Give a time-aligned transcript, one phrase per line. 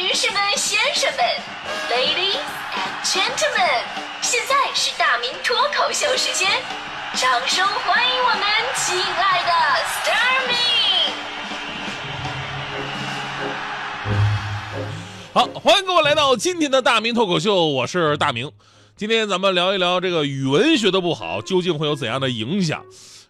[0.00, 1.22] 女士们、先生们
[1.90, 2.40] ，Ladies
[2.72, 3.84] and Gentlemen，
[4.22, 6.48] 现在是大明脱口秀时间，
[7.16, 8.42] 掌声欢迎我们
[8.76, 9.52] 亲爱的
[9.84, 10.56] s t a r m y
[15.34, 18.50] 好，欢迎各位来到今天的大明脱口秀，我是大明。
[18.96, 22.82] 今天咱们聊一聊这个语文学的不好，究竟会有怎样的影响？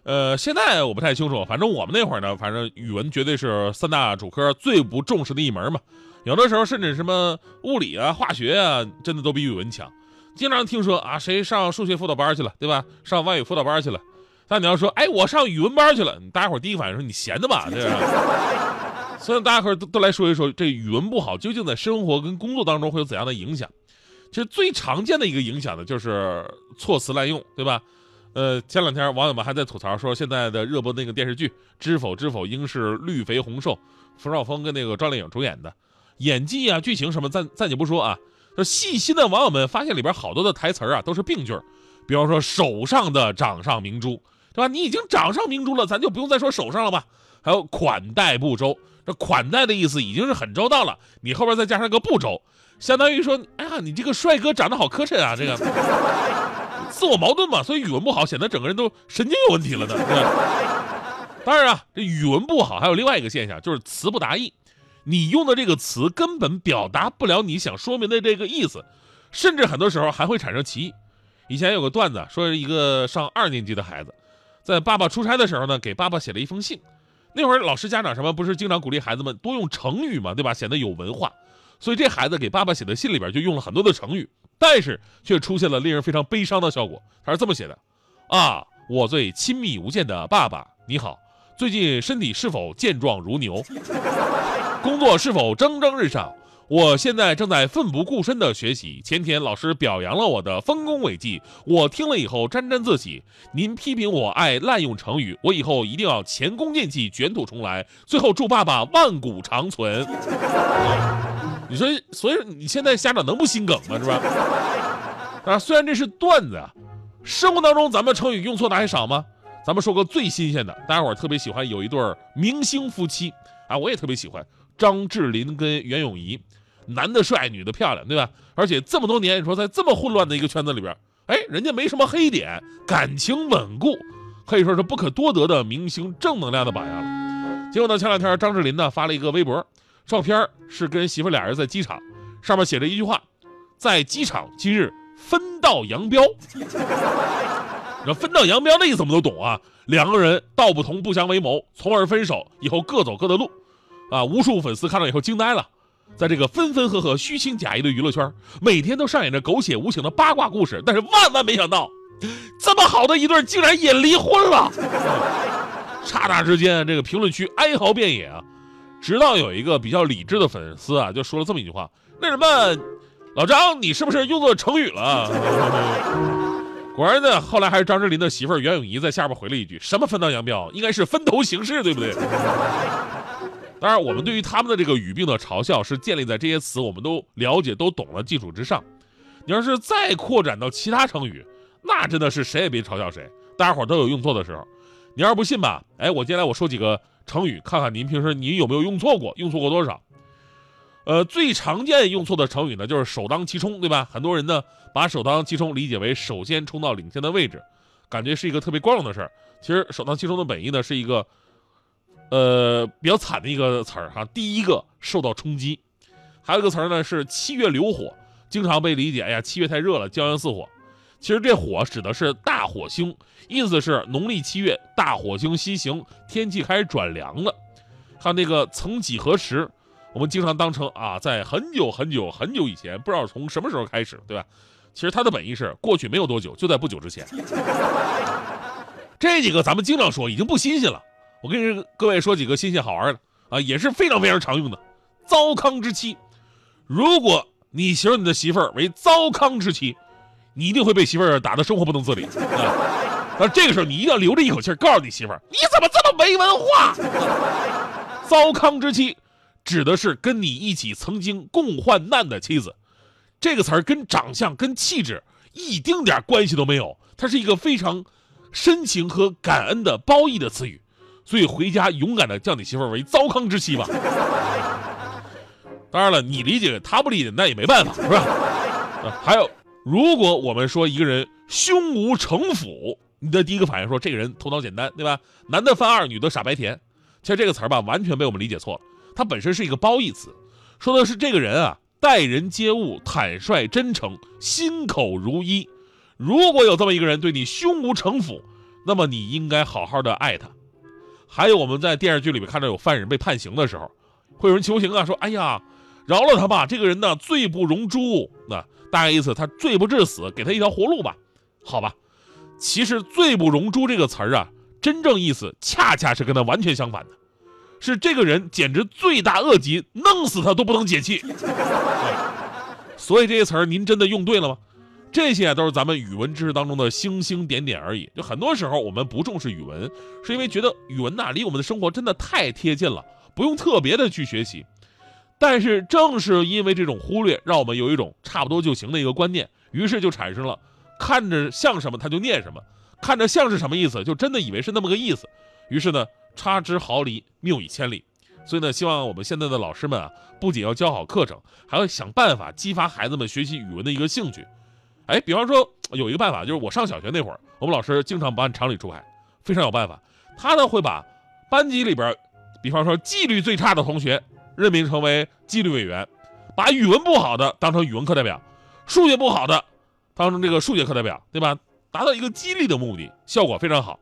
[0.03, 5.79] 呃，现在我不太清楚，反正我们那会儿呢，反正语文绝对是三大主科最不重视的一门嘛。
[6.23, 9.91] 有的时候甚至什么物理啊、化学啊，真的都比语文强。
[10.35, 12.83] 经常听说啊，谁上数学辅导班去了，对吧？
[13.03, 13.99] 上外语辅导班去了。
[14.47, 19.17] 但你要说，哎，我上语文班去了，大家伙第一反应说你闲的吧，对吧？
[19.19, 23.69] 所以大家伙都都来说一说，这语文不好究竟在生活跟工作当中会有怎样的影响？
[24.31, 26.43] 其实最常见的一个影响呢，就是
[26.77, 27.81] 措辞滥用，对吧？
[28.33, 31.49] 呃，前两天网友们还在吐槽说，现在的热播那个电视剧
[31.79, 33.73] 《知否知否，应是绿肥红瘦》，
[34.17, 35.73] 冯绍峰跟那个赵丽颖主演的，
[36.17, 38.17] 演技啊、剧情什么暂暂且不说啊，
[38.55, 41.59] 就细心的网友们发现里边好多的台词啊都是病句
[42.07, 44.21] 比方说手上的掌上明珠，
[44.53, 44.67] 对吧？
[44.69, 47.05] 你已经掌上明珠了，咱就不用再说手上了吧？
[47.41, 52.41] 还有款待不周，这款待的意思已经是很周到了，你后边再加上个不周，
[52.79, 56.30] 相当于说，哎呀，你这个帅哥长得好磕碜啊，这个。
[57.01, 59.95] 自我矛盾嘛，所以语文不好，显得整个人都神经有问题了呢。
[61.43, 64.53] 当然啊，这语文不好还有另外一个现象，就是词不达意。
[65.05, 68.85] 你用的这个词根本表达不了你想说明的这个意思，
[69.31, 70.93] 甚至很多时候还会产生歧义。
[71.49, 74.13] 以前有个段子说，一个上二年级的孩子，
[74.61, 76.79] 在爸爸出差的时候呢，给爸爸写了一封信。
[77.33, 80.53] 那会儿老师家长什么不是经常鼓励孩子们多用成语嘛，对吧？
[80.53, 81.33] 显得有文化。
[81.79, 84.29] 所以这孩子给爸爸写的信里边就用了很多的成语。
[84.61, 87.01] 但是却出现了令人非常悲伤的效果。
[87.25, 87.75] 他是这么写的：
[88.27, 91.17] 啊，我最亲密无间的爸爸，你好，
[91.57, 93.63] 最近身体是否健壮如牛？
[94.83, 96.31] 工作是否蒸蒸日上？
[96.67, 99.01] 我现在正在奋不顾身的学习。
[99.03, 103.23] 前天老师表扬了我的丰功伟绩，我听了以后沾沾自喜。
[103.53, 107.85] 您批评我爱滥用成语，我以后一定要前功尽弃，卷土重来。
[108.05, 110.07] 最后祝爸爸万古长存。
[111.71, 113.97] 你说，所以你现在家长能不心梗吗？
[113.97, 114.19] 是吧？
[115.45, 116.69] 啊，虽然这是段子啊，
[117.23, 119.23] 生活当中咱们成语用错的还少吗？
[119.65, 121.97] 咱们说个最新鲜的，大家伙特别喜欢有一对
[122.35, 123.31] 明星夫妻
[123.69, 124.45] 啊，我也特别喜欢
[124.77, 126.37] 张智霖跟袁咏仪，
[126.87, 128.29] 男的帅，女的漂亮，对吧？
[128.53, 130.93] 而且这么多年，你说在这么混乱的一个圈子里边，
[131.27, 133.97] 哎，人家没什么黑点，感情稳固，
[134.45, 137.71] 可以说是不可多得的明星正能量的榜样了。
[137.71, 139.65] 结果呢，前两天张智霖呢发了一个微博。
[140.11, 141.97] 照片是跟媳妇俩人在机场，
[142.41, 143.21] 上面写着一句话
[143.79, 146.21] ：“在机场今日分道扬镳。
[148.05, 153.49] ”那分道扬镳的意思我们都懂啊，两个人道不同不相为谋，从而分手，以后各走各的路。
[154.11, 155.65] 啊，无数粉丝看到以后惊呆了，
[156.17, 158.29] 在这个分分合合、虚情假意的娱乐圈，
[158.59, 161.89] 每天都上演着狗血无情的八卦故事，但是万万没想到，
[162.59, 164.69] 这么好的一对竟然也离婚了。
[166.03, 168.43] 刹那之间，这个评论区哀嚎遍野啊。
[169.01, 171.89] 直到有一个比较理智的粉丝啊，就说了这么一句话
[172.21, 172.45] ：“那什么，
[173.35, 175.27] 老张，你是不是用错成语了？”
[176.95, 182.13] 果然呢，后来还是张智霖的媳妇袁咏仪在下边回了一句：“什么分道扬镳，应该是分头行事，对不对？”
[183.81, 188.83] 当然，我们对于他们的这个语病的嘲笑是建立在这些词我们都了解、都懂的基础之上。
[189.45, 191.43] 你要是再扩展到其他成语，
[191.81, 194.63] 那真的是谁也别嘲笑谁，大家伙都有用错的时候。
[195.15, 197.01] 你要是不信吧，哎，我接下来我说几个。
[197.25, 200.01] 成语，看看您平时您有没有用错过，用错过多少？
[201.03, 204.07] 呃，最常见用错的成语呢，就是首当其冲，对吧？
[204.11, 204.61] 很多人呢
[204.93, 207.61] 把首当其冲理解为首先冲到领先的位置，
[208.07, 209.31] 感觉是一个特别光荣的事儿。
[209.61, 211.25] 其实首当其冲的本意呢是一个，
[212.29, 214.23] 呃，比较惨的一个词儿哈。
[214.25, 215.79] 第一个受到冲击，
[216.43, 218.13] 还有一个词儿呢是七月流火，
[218.47, 220.69] 经常被理解，哎呀，七月太热了，骄阳似火。
[221.21, 223.15] 其实这火指的是大火星，
[223.47, 227.53] 意思是农历七月大火星西行，天气开始转凉了。
[228.19, 229.69] 看那个曾几何时，
[230.13, 234.43] 我们经常当成啊，在很久很久很久以前，不知道从什么时候开始，对吧？
[234.95, 237.23] 其实它的本意是过去没有多久，就在不久之前。
[239.19, 240.99] 这几个咱们经常说，已经不新鲜了。
[241.43, 243.19] 我跟各位说几个新鲜好玩的
[243.49, 244.79] 啊，也是非常非常常用的。
[245.23, 246.17] 糟糠之妻，
[246.87, 249.95] 如果你形容你的媳妇儿为糟糠之妻。
[250.61, 253.35] 你一定会被媳妇儿打得生活不能自理啊！
[253.39, 256.93] 但这个时候你一定要留着一口气，告诉你媳妇儿：“你怎么这么没文化？”
[258.29, 259.17] 糟糠之妻，
[259.65, 262.75] 指的是跟你一起曾经共患难的妻子。
[263.39, 265.23] 这个词儿跟长相、跟气质
[265.53, 268.05] 一丁点关系都没有，它是一个非常
[268.51, 270.79] 深情和感恩的褒义的词语。
[271.25, 273.87] 所以回家勇敢的叫你媳妇儿为糟糠之妻吧。
[275.89, 278.23] 当然了，你理解他不理解，那也没办法，是吧？
[279.23, 279.49] 还有，
[279.83, 285.19] 如果我们说一个人胸无城府，你的第一个反应说这个人头脑简单，对吧？
[285.47, 286.79] 男的犯二，女的傻白甜。
[287.23, 288.81] 其实这个词儿吧，完全被我们理解错了。
[289.15, 290.33] 它本身是一个褒义词，
[290.79, 295.67] 说的是这个人啊，待人接物坦率真诚，心口如一。
[296.17, 298.41] 如果有这么一个人对你胸无城府，
[298.85, 300.49] 那么你应该好好的爱他。
[301.27, 303.89] 还有我们在电视剧里面看到有犯人被判刑的时候，
[304.37, 305.61] 会有人求情啊，说：“哎呀，
[306.05, 311.15] 饶了他吧，这个人呢罪不容诛。”那大概意思他罪不至死，给他一条活路吧。
[311.63, 311.93] 好吧，
[312.59, 314.47] 其实“罪不容诛”这个词儿啊，
[314.81, 317.11] 真正意思恰恰是跟他完全相反的，
[317.79, 321.23] 是这个人简直罪大恶极，弄死他都不能解气。
[322.97, 324.57] 所以这些词儿您真的用对了吗？
[325.11, 328.09] 这些都是咱们语文知识当中的星星点点而已。
[328.15, 329.91] 就很多时候我们不重视语文，
[330.23, 333.03] 是因为觉得语文呐离我们的生活真的太贴近了，
[333.35, 334.65] 不用特别的去学习。
[335.41, 340.59] 但是正是因为这种忽略，让我们有一种差不多就行的一个观念，于是就产生了
[340.99, 342.61] 看着像什么他就念什么，
[343.01, 345.27] 看着像是什么意思就真的以为是那么个意思。
[345.71, 346.05] 于是呢，
[346.35, 348.03] 差之毫厘，谬以千里。
[348.45, 354.45] 所以呢，希望我们现在的老师们啊，不仅要教好课程，还要想办法激发孩子们学习语文的一个兴趣。
[355.07, 359.03] 哎，比方说有一个办法，就是我上小学那会儿，我们老师经常不按常理出牌，
[359.43, 359.99] 非常有办法。
[360.37, 361.03] 他呢会把
[361.49, 362.15] 班级里边，
[362.61, 364.21] 比方说纪律最差的同学
[364.55, 366.07] 任命成为纪律委员，
[366.55, 368.41] 把语文不好的当成语文课代表，
[368.85, 369.63] 数学不好的
[370.13, 371.57] 当成这个数学课代表，对吧？
[371.91, 373.99] 达到一个激励的目的，效果非常好。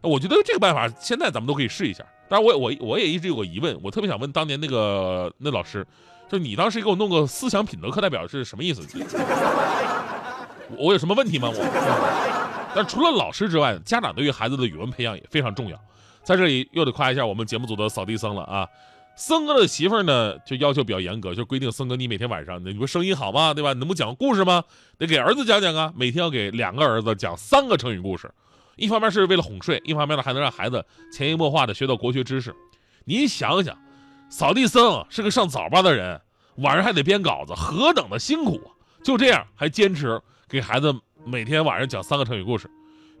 [0.00, 2.04] 我觉得这个办法现在咱们都可以试一下。
[2.28, 5.86] 当然，我我我也一直有个疑问，我特别想问当年那个那老师，
[6.28, 8.82] 就你当时给我弄个思想品德课代表是什么意思？
[10.76, 11.48] 我有什么问题吗？
[11.52, 15.78] 我，但除了老师之外，家长对于孩子的语文培养也非常重要。
[16.22, 18.66] 在这里又得夸一下我们节目组的扫地僧了啊！
[19.16, 23.54] 森哥的媳妇儿呢，就要求比较严格，就规定森哥你每天晚上你不声音好吗？
[23.54, 23.72] 对吧？
[23.72, 24.64] 你能不讲故事吗？
[24.98, 25.92] 得给儿子讲讲啊！
[25.96, 28.32] 每天要给两个儿子讲三个成语故事，
[28.76, 32.54] 一方面是为了哄睡，一方面呢还能让孩子潜移默化的学到国学知识。
[33.04, 33.78] 您想想，
[34.28, 36.20] 扫地僧是个上早班的人，
[36.56, 38.74] 晚上还得编稿子，何等的辛苦啊！
[39.04, 40.20] 就这样还坚持。
[40.48, 40.92] 给孩子
[41.24, 42.68] 每天晚上讲三个成语故事。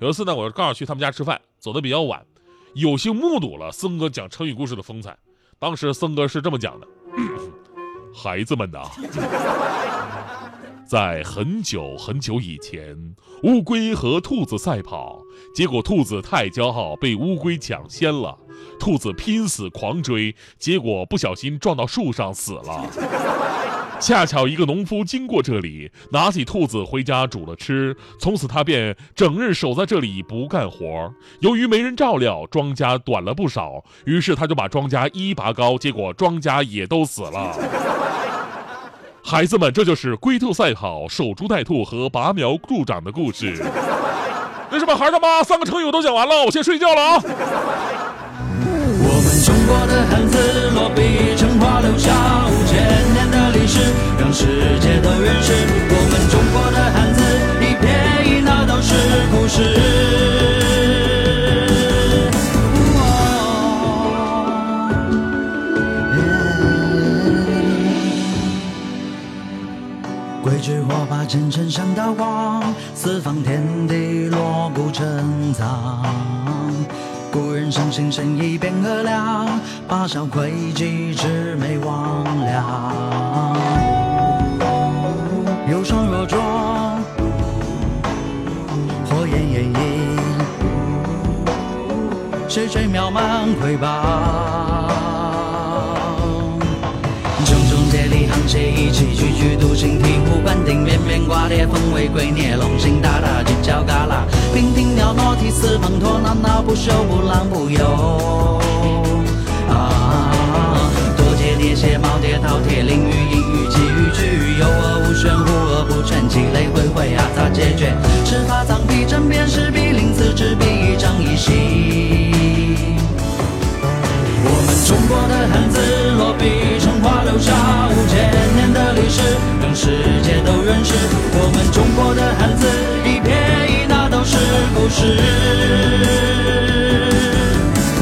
[0.00, 2.26] 有一次呢，我刚好去他们家吃饭，走的比较晚，
[2.74, 5.16] 有幸目睹了森哥讲成语故事的风采。
[5.58, 6.86] 当时森哥是这么讲的
[8.14, 8.82] ：“孩子们呐，
[10.86, 15.22] 在很久很久以前，乌龟和兔子赛跑，
[15.54, 18.36] 结果兔子太骄傲，被乌龟抢先了。
[18.78, 22.86] 兔子拼死狂追，结果不小心撞到树上死了。”
[24.00, 27.96] 恰巧一个农夫经过这里，拿起兔子回家煮了吃。
[28.18, 31.12] 从此他便整日守在这里不干活。
[31.40, 33.82] 由于没人照料，庄稼短了不少。
[34.04, 37.56] 于是他就把庄稼一拔高，结果庄稼也都死了。
[39.22, 43.64] 孩子们，这就是龟兔赛跑、守株待兔和拔苗助长的故事。
[44.70, 46.44] 为什么孩儿他妈三个成语我都讲完了？
[46.44, 47.22] 我先睡觉了啊！
[49.06, 52.12] 我们中国的汉字落笔成画，留下
[54.44, 55.52] 世界都认识。
[55.88, 57.18] 我们中国的汉字，
[57.60, 57.82] 一撇
[58.28, 58.92] 一捺都是
[59.32, 59.56] 故事。
[70.42, 72.62] 桂枝火把前尘上刀光，
[72.94, 76.04] 四方天地锣鼓震藏。
[77.32, 79.58] 古人伤心神意辨和量，
[79.88, 83.93] 八小窥忌魑魅魍魉。
[85.66, 86.38] 有双若浊，
[89.08, 89.72] 火焰炎映，
[92.46, 93.88] 水水渺茫瑰宝。
[97.46, 97.52] 沆
[98.46, 108.60] 瀣一气，句句独行，醍醐灌顶，面面挂裂，凤尾龟臬，龙行大大，犄角旮旯，娉婷袅娜，涕泗滂沱，闹闹不休，不浪不游。
[109.70, 113.93] 啊，多节叠写，耄耋饕餮，囹圄隐喻，奇语
[116.04, 117.92] 全，积累回回啊，咋解决？
[118.24, 121.54] 尺法藏笔，针砭时弊，临字执笔，一张一形。
[124.46, 125.80] 我们中国的汉字，
[126.18, 127.52] 落笔成画，留下
[127.88, 129.22] 五千年的历史，
[129.62, 130.94] 让世界都认识。
[131.36, 132.66] 我们中国的汉字，
[133.08, 133.32] 一撇
[133.66, 134.36] 一捺都是
[134.74, 135.18] 故事。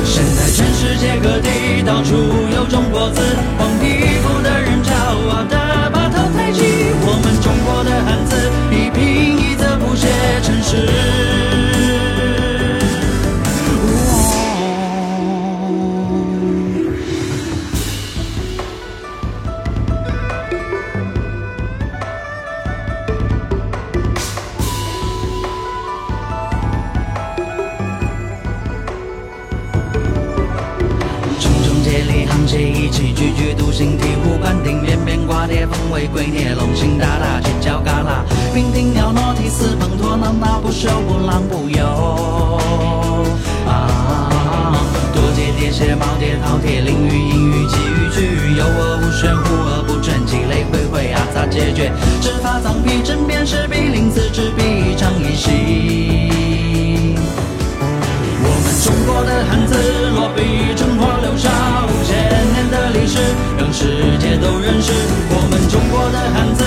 [0.04, 2.16] 现在全世界各地，到处
[2.54, 3.22] 有中国字，
[32.52, 42.60] 写一起句句笃行，醍醐灌顶，连绵挂叠，凤尾龟臬，龙行大大，犄角旮旯，娉婷袅娜，涕泗滂沱，那那不休，不浪不游。
[43.66, 44.76] 啊，
[45.14, 48.18] 多节叠写，耄耋饕餮，淋雨阴雨，寄语句，
[48.58, 51.90] 有恶无玄，无而不全，积累回回，阿杂解决，
[52.20, 56.71] 执法藏笔，针砭时弊，临字执笔，长一行。
[59.04, 59.74] 中国的汉字
[60.14, 61.50] 落笔成画，留下
[61.86, 62.14] 五千
[62.52, 63.18] 年的历史，
[63.58, 64.92] 让世界都认识。
[65.28, 66.62] 我们中国的汉字，